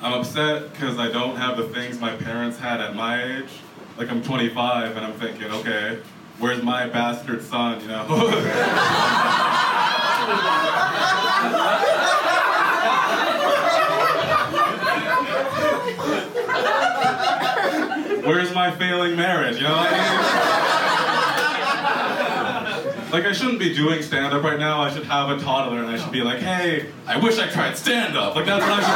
[0.02, 3.60] I'm upset because I don't have the things my parents had at my age.
[3.96, 6.00] Like I'm 25 and I'm thinking, okay,
[6.40, 7.80] where's my bastard son?
[7.82, 8.06] You know.
[18.26, 19.58] where's my failing marriage?
[19.58, 20.59] You know what I mean?
[23.12, 24.80] Like, I shouldn't be doing stand up right now.
[24.80, 27.76] I should have a toddler and I should be like, hey, I wish I tried
[27.76, 28.36] stand up.
[28.36, 28.86] Like, that's what I should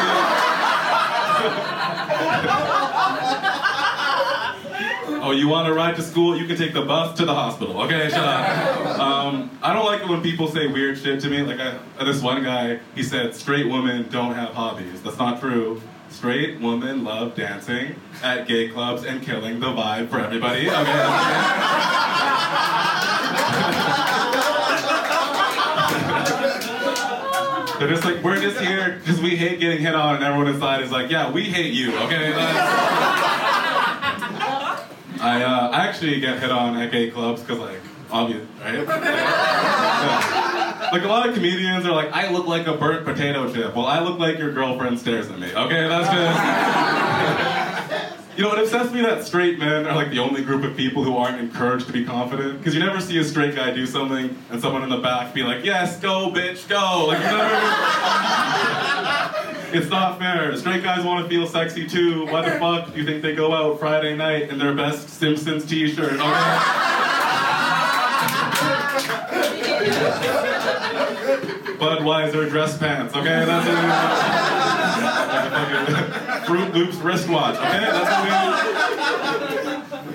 [5.11, 5.20] be.
[5.22, 6.38] oh, you want to ride to school?
[6.38, 7.83] You can take the bus to the hospital.
[7.83, 9.00] Okay, shut up.
[9.00, 11.42] Um, I don't like it when people say weird shit to me.
[11.42, 15.03] Like, I, this one guy, he said, straight women don't have hobbies.
[15.03, 15.83] That's not true.
[16.14, 20.70] Straight women love dancing at gay clubs and killing the vibe for everybody.
[20.70, 20.74] Okay.
[27.79, 30.83] They're just like, we're just here because we hate getting hit on, and everyone inside
[30.83, 32.33] is like, yeah, we hate you, okay?
[35.20, 37.81] I, uh, I actually get hit on at gay clubs because, like,
[38.12, 38.87] obvious, right?
[38.87, 40.50] Yeah.
[40.94, 43.74] Like, a lot of comedians are like, I look like a burnt potato chip.
[43.74, 45.88] Well, I look like your girlfriend stares at me, okay?
[45.88, 46.40] That's just.
[48.37, 51.04] You know, it obsesses me that straight men are like the only group of people
[51.04, 52.59] who aren't encouraged to be confident.
[52.59, 55.44] Because you never see a straight guy do something and someone in the back be
[55.44, 57.04] like, yes, go, bitch, go.
[57.07, 57.44] Like, never.
[59.78, 60.57] it's not fair.
[60.57, 62.26] Straight guys want to feel sexy too.
[62.26, 65.64] Why the fuck do you think they go out Friday night in their best Simpsons
[65.64, 66.18] t shirt?
[70.14, 70.44] Okay?
[71.78, 73.14] Budweiser dress pants.
[73.14, 73.74] Okay, that's it.
[76.46, 77.56] Fruit Loops wristwatch.
[77.56, 78.30] Okay, that's what we.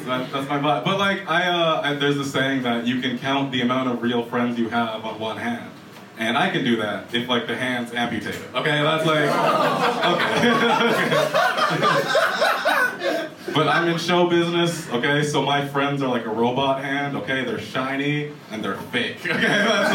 [0.05, 0.83] That's, that's my vibe.
[0.85, 4.01] But like, I, uh, I there's a saying that you can count the amount of
[4.01, 5.69] real friends you have on one hand.
[6.19, 8.43] And I can do that if like the hand's amputated.
[8.53, 9.29] Okay, that's like
[10.05, 10.49] okay.
[13.53, 17.45] but I'm in show business, okay, so my friends are like a robot hand, okay,
[17.45, 19.25] they're shiny and they're fake.
[19.25, 19.93] Okay, that's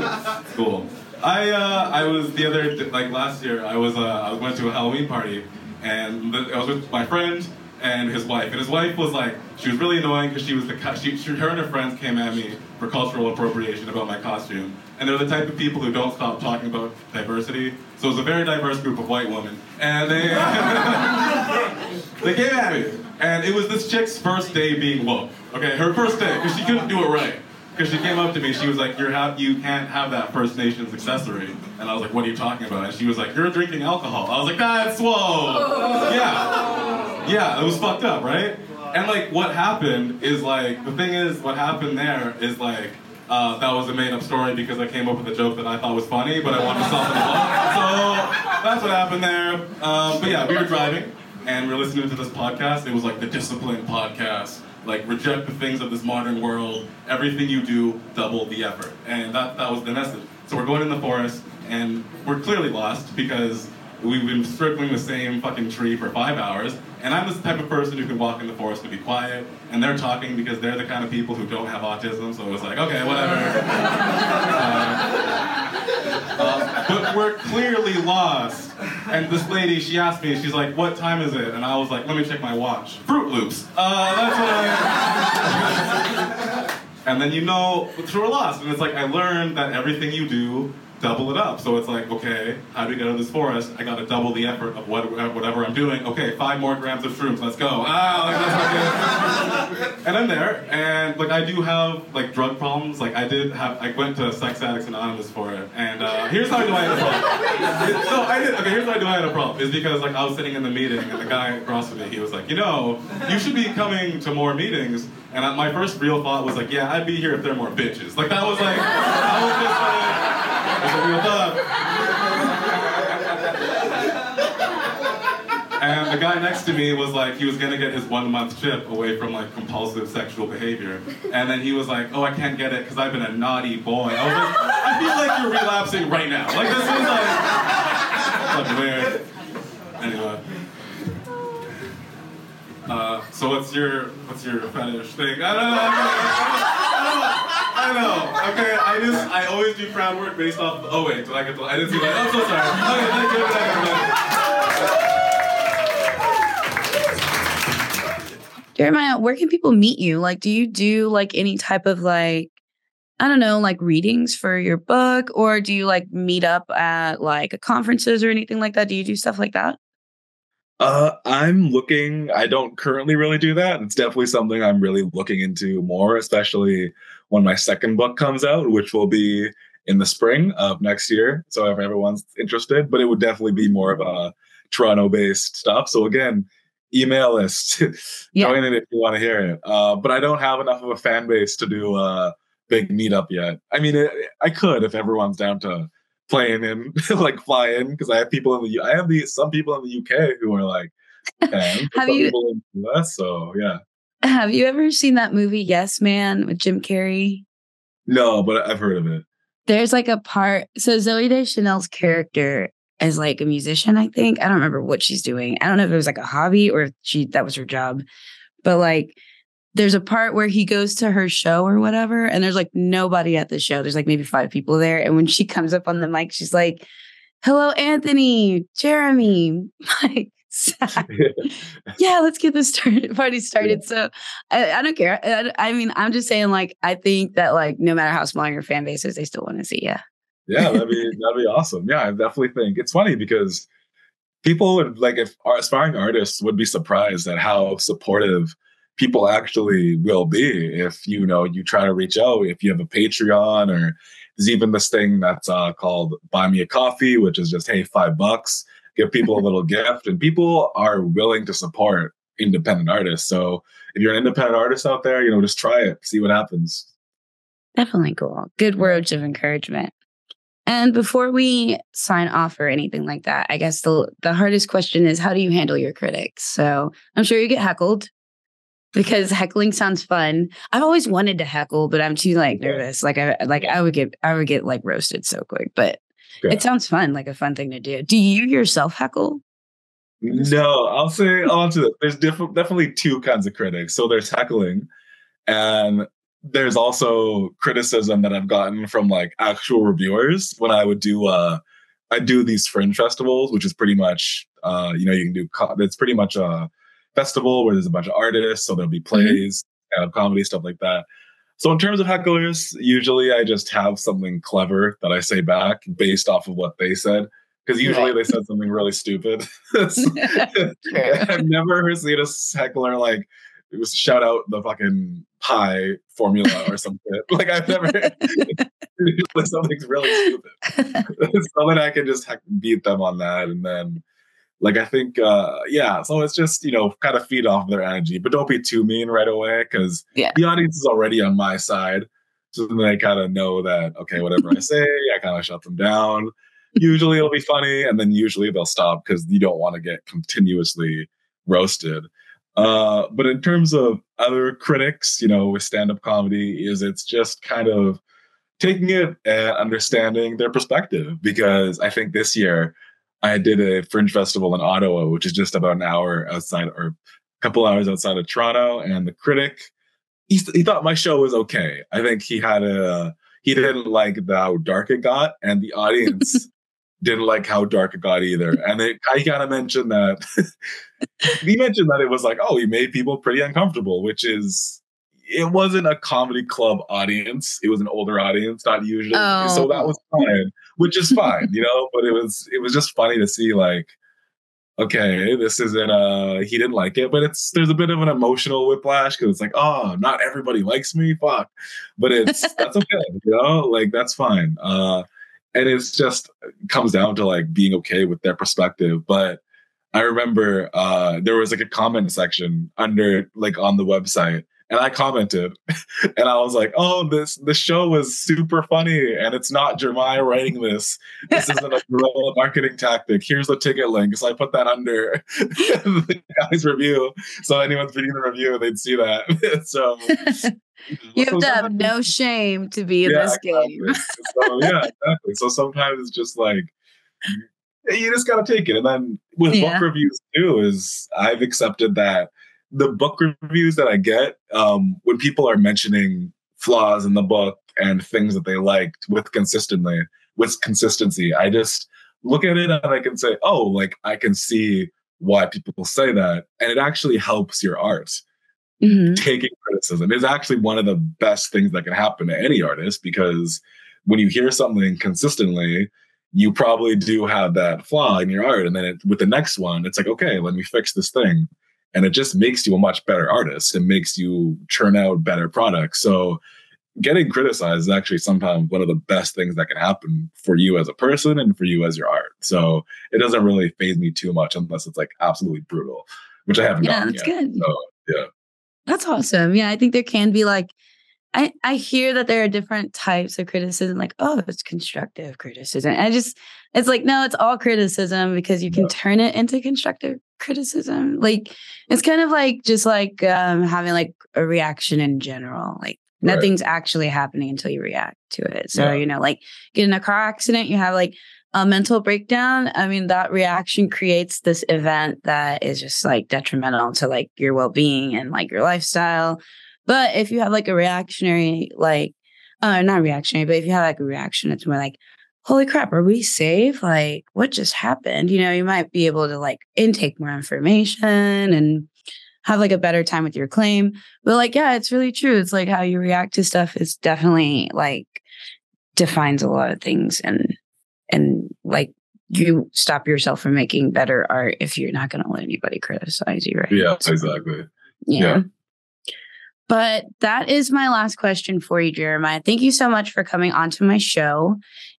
[0.00, 0.86] like cool.
[1.22, 4.68] I uh, I was the other like last year I was uh, I went to
[4.68, 5.44] a Halloween party
[5.82, 7.46] and I was with my friend
[7.80, 8.50] and his wife.
[8.50, 11.36] And his wife was like, she was really annoying because she was the, she, she,
[11.36, 14.76] her and her friends came at me for cultural appropriation about my costume.
[14.98, 17.74] And they're the type of people who don't stop talking about diversity.
[17.98, 19.58] So it was a very diverse group of white women.
[19.78, 20.22] And they,
[22.22, 22.98] they came at me.
[23.20, 25.30] And it was this chick's first day being woke.
[25.54, 27.34] Okay, her first day, because she couldn't do it right.
[27.76, 30.32] Because she came up to me, she was like, "You're ha- you can't have that
[30.32, 33.18] First Nations accessory," and I was like, "What are you talking about?" And she was
[33.18, 38.24] like, "You're drinking alcohol." I was like, "That's whoa, yeah, yeah." It was fucked up,
[38.24, 38.56] right?
[38.94, 42.92] And like, what happened is like the thing is, what happened there is like
[43.28, 45.66] uh, that was a made up story because I came up with a joke that
[45.66, 47.74] I thought was funny, but I wanted to soften it up.
[47.74, 49.54] So that's what happened there.
[49.82, 51.12] Um, but yeah, we were driving
[51.46, 52.86] and we were listening to this podcast.
[52.86, 56.86] It was like the Discipline podcast like reject the things of this modern world.
[57.08, 58.92] Everything you do, double the effort.
[59.06, 60.22] And that, that was the message.
[60.46, 63.68] So we're going in the forest and we're clearly lost because
[64.02, 66.76] we've been circling the same fucking tree for five hours.
[67.06, 69.46] And I'm this type of person who can walk in the forest and be quiet.
[69.70, 72.34] And they're talking because they're the kind of people who don't have autism.
[72.34, 73.32] So it was like, okay, whatever.
[73.36, 75.06] uh,
[76.40, 78.72] uh, but we're clearly lost.
[79.06, 81.54] And this lady, she asked me, she's like, what time is it?
[81.54, 82.98] And I was like, let me check my watch.
[82.98, 83.68] Fruit Loops.
[83.76, 84.48] Uh, that's what
[86.18, 86.80] I.
[87.06, 88.62] and then you know, so we're lost.
[88.62, 91.60] And it's like, I learned that everything you do double it up.
[91.60, 93.72] So it's like, okay, how do we get out of this forest?
[93.78, 96.06] I got to double the effort of what, whatever I'm doing.
[96.06, 97.40] Okay, five more grams of shrooms.
[97.40, 97.68] Let's go.
[97.68, 103.00] Ah, like, and I'm there, and like I do have like drug problems.
[103.00, 106.48] Like I did have, I went to Sex Addicts Anonymous for it, and uh, here's
[106.48, 108.04] how I knew I had a problem.
[108.04, 108.54] no, I did.
[108.54, 109.60] Okay, here's how I knew I had a problem.
[109.60, 112.08] Is because like I was sitting in the meeting, and the guy across from me,
[112.08, 115.06] he was like, you know, you should be coming to more meetings.
[115.32, 117.70] And my first real thought was like, yeah, I'd be here if there were more
[117.70, 118.16] bitches.
[118.16, 120.55] Like that was like, that was just like.
[125.86, 128.58] And the guy next to me was like, he was gonna get his one month
[128.60, 131.02] chip away from like compulsive sexual behavior.
[131.32, 133.76] And then he was like, oh, I can't get it because I've been a naughty
[133.76, 134.08] boy.
[134.08, 136.46] I was like, I feel like you're relapsing right now.
[136.56, 136.88] Like, this is
[138.56, 139.20] like, weird.
[140.02, 140.40] Anyway.
[142.88, 145.40] Uh, so what's your what's your fetish thing?
[145.42, 145.78] I don't know.
[145.78, 146.85] I don't know.
[147.86, 148.32] I know.
[148.52, 150.84] Okay, I just I always do crowd work based off.
[150.84, 151.54] Of, oh wait, did I get?
[151.54, 152.16] The, I didn't see that.
[152.16, 152.66] I'm so sorry.
[152.90, 153.46] Okay, thank you.
[153.54, 153.94] Thank you.
[158.74, 160.18] Jeremiah, where can people meet you?
[160.18, 162.50] Like, do you do like any type of like,
[163.20, 167.22] I don't know, like readings for your book, or do you like meet up at
[167.22, 168.88] like conferences or anything like that?
[168.88, 169.78] Do you do stuff like that?
[170.80, 172.32] Uh, I'm looking.
[172.32, 173.80] I don't currently really do that.
[173.80, 176.92] It's definitely something I'm really looking into more, especially
[177.28, 179.50] when my second book comes out, which will be
[179.86, 181.44] in the spring of next year.
[181.48, 184.34] So if everyone's interested, but it would definitely be more of a
[184.70, 185.88] Toronto-based stuff.
[185.88, 186.46] So again,
[186.94, 187.80] email us,
[188.32, 188.46] yeah.
[188.46, 189.60] join it if you want to hear it.
[189.64, 192.34] Uh, but I don't have enough of a fan base to do a
[192.68, 193.60] big meetup yet.
[193.72, 194.10] I mean, it,
[194.40, 195.88] I could if everyone's down to
[196.28, 199.50] playing in, like fly in, because I have people in the I have these some
[199.50, 200.90] people in the UK who are like
[201.42, 202.26] have you?
[202.26, 203.78] in the US, so yeah.
[204.22, 207.44] Have you ever seen that movie Yes Man with Jim Carrey?
[208.06, 209.24] No, but I've heard of it.
[209.66, 210.66] There's like a part.
[210.78, 213.96] So Zooey Deschanel's character is like a musician.
[213.96, 215.58] I think I don't remember what she's doing.
[215.60, 217.64] I don't know if it was like a hobby or if she that was her
[217.64, 218.02] job.
[218.62, 219.16] But like,
[219.74, 223.36] there's a part where he goes to her show or whatever, and there's like nobody
[223.36, 223.82] at the show.
[223.82, 226.54] There's like maybe five people there, and when she comes up on the mic, she's
[226.54, 226.86] like,
[227.44, 229.68] "Hello, Anthony, Jeremy."
[230.02, 230.30] Like
[231.98, 233.80] yeah, let's get this started, party started.
[233.82, 233.88] Yeah.
[233.88, 234.10] So
[234.50, 235.20] I, I, don't care.
[235.22, 238.48] I, I, mean, I'm just saying, like, I think that, like, no matter how small
[238.48, 239.94] your fan base is, they still want to see you.
[240.48, 241.86] yeah, that'd be that'd be awesome.
[241.88, 243.66] Yeah, I definitely think it's funny because
[244.42, 248.54] people would like if aspiring artists would be surprised at how supportive
[248.96, 252.80] people actually will be if you know you try to reach out if you have
[252.80, 253.94] a patreon or
[254.36, 257.82] there's even this thing that's uh, called buy me a coffee which is just hey
[257.82, 258.64] five bucks
[258.96, 263.28] give people a little gift, and people are willing to support independent artists.
[263.28, 263.62] So
[263.94, 266.92] if you're an independent artist out there, you know, just try it, see what happens.
[267.76, 268.46] Definitely cool.
[268.58, 269.92] Good words of encouragement.
[270.66, 275.06] And before we sign off or anything like that, I guess the the hardest question
[275.06, 276.42] is how do you handle your critics?
[276.42, 278.08] So I'm sure you get heckled
[278.92, 280.48] because heckling sounds fun.
[280.72, 283.02] I've always wanted to heckle, but I'm too like nervous.
[283.02, 285.70] Like I like I would get I would get like roasted so quick.
[285.76, 286.00] But
[286.42, 288.02] it sounds fun, like a fun thing to do.
[288.02, 289.40] Do you yourself heckle?
[290.20, 291.94] No, I'll say I'll answer that.
[292.00, 293.94] There's diff- definitely two kinds of critics.
[293.94, 294.88] So there's heckling,
[295.46, 296.06] and
[296.42, 301.58] there's also criticism that I've gotten from like actual reviewers when I would do uh
[302.10, 305.48] I do these fringe festivals, which is pretty much uh you know you can do
[305.48, 306.70] co- it's pretty much a
[307.14, 309.16] festival where there's a bunch of artists, so there'll be mm-hmm.
[309.16, 309.64] plays,
[309.98, 310.10] mm-hmm.
[310.10, 311.04] comedy stuff like that.
[311.58, 315.82] So in terms of hecklers, usually I just have something clever that I say back
[315.96, 317.28] based off of what they said.
[317.64, 319.46] Because usually they said something really stupid.
[319.76, 323.26] I've never seen a heckler like
[323.72, 327.20] it was shout out the fucking pie formula or something.
[327.30, 327.90] like I've never
[329.44, 330.50] something's really stupid.
[331.56, 332.28] so then I can just
[332.60, 334.02] beat them on that, and then
[334.60, 336.02] like I think uh yeah.
[336.02, 338.84] So it's just you know kind of feed off their energy, but don't be too
[338.84, 340.32] mean right away because yeah.
[340.36, 342.06] the audience is already on my side.
[342.52, 345.62] So then they kind of know that okay, whatever I say, I kind of shut
[345.62, 346.30] them down.
[346.74, 350.04] Usually it'll be funny, and then usually they'll stop because you don't want to get
[350.06, 351.08] continuously
[351.46, 352.04] roasted.
[352.56, 357.42] Uh, but in terms of other critics, you know, with stand-up comedy, is it's just
[357.42, 358.00] kind of
[358.60, 361.20] taking it and understanding their perspective.
[361.22, 362.74] Because I think this year
[363.22, 366.86] I did a fringe festival in Ottawa, which is just about an hour outside or
[366.86, 366.94] a
[367.40, 369.60] couple hours outside of Toronto, and the critic
[370.28, 371.82] he, he thought my show was okay.
[371.92, 376.48] I think he had a he didn't like how dark it got, and the audience
[377.02, 378.50] didn't like how dark it got either.
[378.66, 380.24] And it, I kind of mentioned that
[381.40, 384.82] he mentioned that it was like, oh, he made people pretty uncomfortable, which is
[385.28, 387.58] it wasn't a comedy club audience.
[387.62, 389.16] It was an older audience, not usually.
[389.16, 389.48] Oh.
[389.48, 389.86] So that oh.
[389.86, 391.88] was fine, which is fine, you know.
[391.92, 393.88] But it was it was just funny to see like,
[394.78, 398.08] okay, this isn't uh he didn't like it, but it's there's a bit of an
[398.08, 401.50] emotional whiplash because it's like, oh, not everybody likes me, fuck.
[401.98, 404.56] But it's that's okay, you know, like that's fine.
[404.60, 405.02] Uh
[405.56, 409.06] and it's just it comes down to like being okay with their perspective.
[409.06, 409.40] But
[409.94, 414.80] I remember uh, there was like a comment section under like on the website, and
[414.80, 415.56] I commented,
[416.16, 420.24] and I was like, "Oh, this the show was super funny, and it's not Jeremiah
[420.24, 420.98] writing this.
[421.30, 423.22] This isn't a guerrilla marketing tactic.
[423.24, 428.12] Here's the ticket link." So I put that under the guy's review, so anyone's reading
[428.12, 429.64] the review, they'd see that.
[429.66, 429.98] so
[431.14, 433.78] you have to have no shame to be in yeah, this exactly.
[433.78, 433.94] game.
[433.94, 435.34] so, yeah, exactly.
[435.34, 436.64] So sometimes it's just like
[437.88, 438.76] you just gotta take it.
[438.76, 439.74] And then with yeah.
[439.74, 442.30] book reviews too, is I've accepted that
[442.70, 447.58] the book reviews that I get, um, when people are mentioning flaws in the book
[447.76, 450.00] and things that they liked with consistently
[450.36, 451.88] with consistency, I just
[452.22, 456.12] look at it and I can say, oh, like I can see why people say
[456.12, 456.46] that.
[456.60, 458.10] And it actually helps your art
[458.82, 459.14] mm-hmm.
[459.14, 463.02] taking criticism is actually one of the best things that can happen to any artist
[463.02, 463.60] because
[464.04, 465.90] when you hear something consistently,
[466.32, 468.66] you probably do have that flaw in your art.
[468.66, 471.48] And then it, with the next one, it's like, okay, let me fix this thing.
[471.94, 473.74] And it just makes you a much better artist.
[473.74, 476.00] It makes you churn out better products.
[476.00, 476.40] So
[477.00, 480.78] getting criticized is actually sometimes one of the best things that can happen for you
[480.78, 482.32] as a person and for you as your art.
[482.40, 486.04] So it doesn't really faze me too much unless it's like absolutely brutal,
[486.44, 487.24] which I haven't yeah, gotten yet.
[487.24, 487.56] Good.
[487.56, 487.76] So
[488.08, 488.24] yeah.
[488.86, 489.54] That's awesome.
[489.54, 490.70] Yeah, I think there can be like
[491.36, 495.94] I, I hear that there are different types of criticism, like, oh, it's constructive criticism.
[495.94, 496.38] I just,
[496.72, 498.88] it's like, no, it's all criticism because you can yeah.
[498.90, 501.18] turn it into constructive criticism.
[501.20, 501.54] Like,
[501.88, 505.78] it's kind of like just like um, having like a reaction in general.
[505.80, 506.34] Like, right.
[506.34, 508.70] nothing's actually happening until you react to it.
[508.70, 508.94] So, yeah.
[508.94, 509.40] you know, like
[509.74, 511.14] get in a car accident, you have like
[511.56, 516.92] a mental breakdown, I mean, that reaction creates this event that is just like detrimental
[516.94, 519.40] to like your well being and like your lifestyle.
[519.86, 522.12] But if you have like a reactionary, like,
[522.60, 524.96] uh, not reactionary, but if you have like a reaction, it's more like,
[525.46, 526.82] holy crap, are we safe?
[526.82, 528.32] Like, what just happened?
[528.32, 531.08] You know, you might be able to like intake more information
[531.54, 531.86] and
[532.42, 533.92] have like a better time with your claim.
[534.24, 535.38] But like, yeah, it's really true.
[535.38, 538.08] It's like how you react to stuff is definitely like
[538.96, 540.56] defines a lot of things and
[541.12, 541.92] and like
[542.28, 546.44] you stop yourself from making better art if you're not going to let anybody criticize
[546.44, 547.62] you right yeah so, exactly
[548.06, 548.20] yeah.
[548.20, 548.42] yeah.
[549.68, 553.52] but that is my last question for you jeremiah thank you so much for coming
[553.52, 554.56] onto my show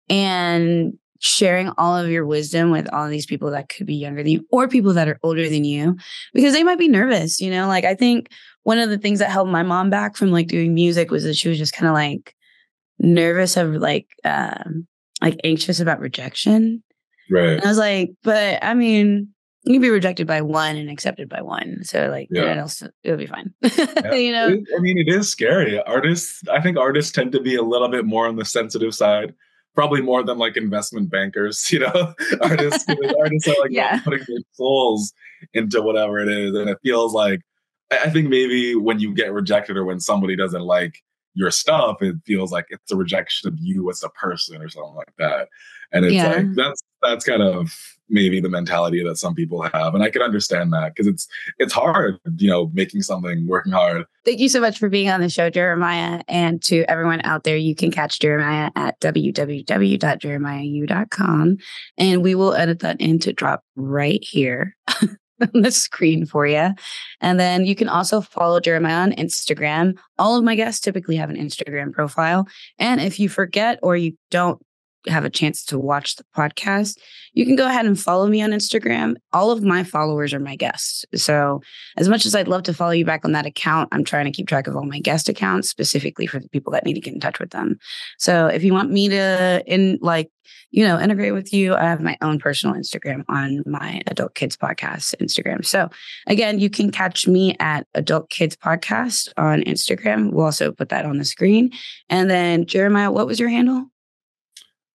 [0.10, 4.32] and sharing all of your wisdom with all these people that could be younger than
[4.32, 5.98] you or people that are older than you
[6.34, 8.30] because they might be nervous you know like i think
[8.64, 11.36] one of the things that held my mom back from like doing music was that
[11.36, 12.36] she was just kind of like
[13.00, 14.86] nervous of like um
[15.22, 16.84] like anxious about rejection.
[17.30, 17.54] Right.
[17.54, 19.30] And I was like, but I mean,
[19.64, 21.84] you can be rejected by one and accepted by one.
[21.84, 22.56] So like, Yeah.
[22.56, 23.54] else it'll be fine.
[23.62, 24.14] Yeah.
[24.14, 24.48] you know?
[24.48, 25.82] I mean, it is scary.
[25.84, 29.34] Artists, I think artists tend to be a little bit more on the sensitive side,
[29.78, 31.70] probably more than like investment bankers.
[31.72, 32.84] You know, artists,
[33.20, 34.00] artists are like Yeah.
[34.00, 35.14] putting their souls
[35.54, 37.42] into whatever it is, and it feels like
[37.92, 41.02] I think maybe when you get rejected or when somebody doesn't like
[41.36, 44.96] your stuff, it feels like it's a rejection of you as a person or something
[44.96, 45.48] like that.
[45.94, 46.28] And it's Yeah.
[46.36, 47.72] like that's that's kind of
[48.10, 51.28] maybe the mentality that some people have, and I can understand that because it's
[51.58, 54.06] it's hard, you know, making something, working hard.
[54.26, 56.22] Thank you so much for being on the show, Jeremiah.
[56.28, 61.58] And to everyone out there, you can catch Jeremiah at www.jeremiahu.com.
[61.98, 64.76] And we will edit that in to drop right here
[65.42, 66.72] on the screen for you.
[67.22, 69.98] And then you can also follow Jeremiah on Instagram.
[70.20, 72.48] All of my guests typically have an Instagram profile.
[72.80, 74.62] And if you forget or you don't
[75.08, 76.98] have a chance to watch the podcast,
[77.34, 79.16] you can go ahead and follow me on Instagram.
[79.32, 81.06] All of my followers are my guests.
[81.16, 81.62] So
[81.98, 84.32] as much as I'd love to follow you back on that account, I'm trying to
[84.32, 87.14] keep track of all my guest accounts specifically for the people that need to get
[87.14, 87.78] in touch with them.
[88.18, 90.32] So if you want me to in like,
[90.72, 94.58] you know, integrate with you, I have my own personal Instagram on my Adult Kids
[94.58, 95.64] Podcast Instagram.
[95.64, 95.90] So
[96.26, 100.32] again, you can catch me at Adult Kids Podcast on Instagram.
[100.32, 101.72] We'll also put that on the screen.
[102.10, 103.86] And then Jeremiah, what was your handle?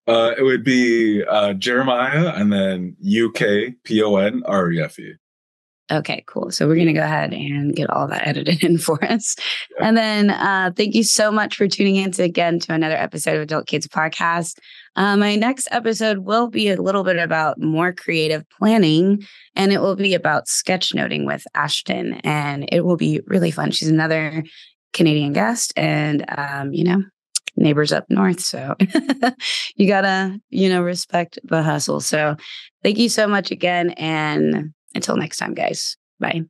[0.06, 4.82] Uh, it would be uh, Jeremiah and then U K P O N R E
[4.82, 5.14] F E.
[5.90, 6.50] Okay, cool.
[6.50, 9.36] So we're going to go ahead and get all that edited in for us.
[9.80, 13.36] And then uh, thank you so much for tuning in to again to another episode
[13.36, 14.58] of Adult Kids Podcast.
[14.96, 19.22] Uh, my next episode will be a little bit about more creative planning
[19.54, 22.14] and it will be about sketchnoting with Ashton.
[22.24, 23.70] And it will be really fun.
[23.70, 24.44] She's another
[24.94, 27.02] Canadian guest and, um, you know,
[27.56, 28.40] neighbors up north.
[28.40, 28.74] So
[29.76, 32.00] you got to, you know, respect the hustle.
[32.00, 32.36] So
[32.82, 33.90] thank you so much again.
[33.90, 35.96] And until next time, guys.
[36.20, 36.42] Bye.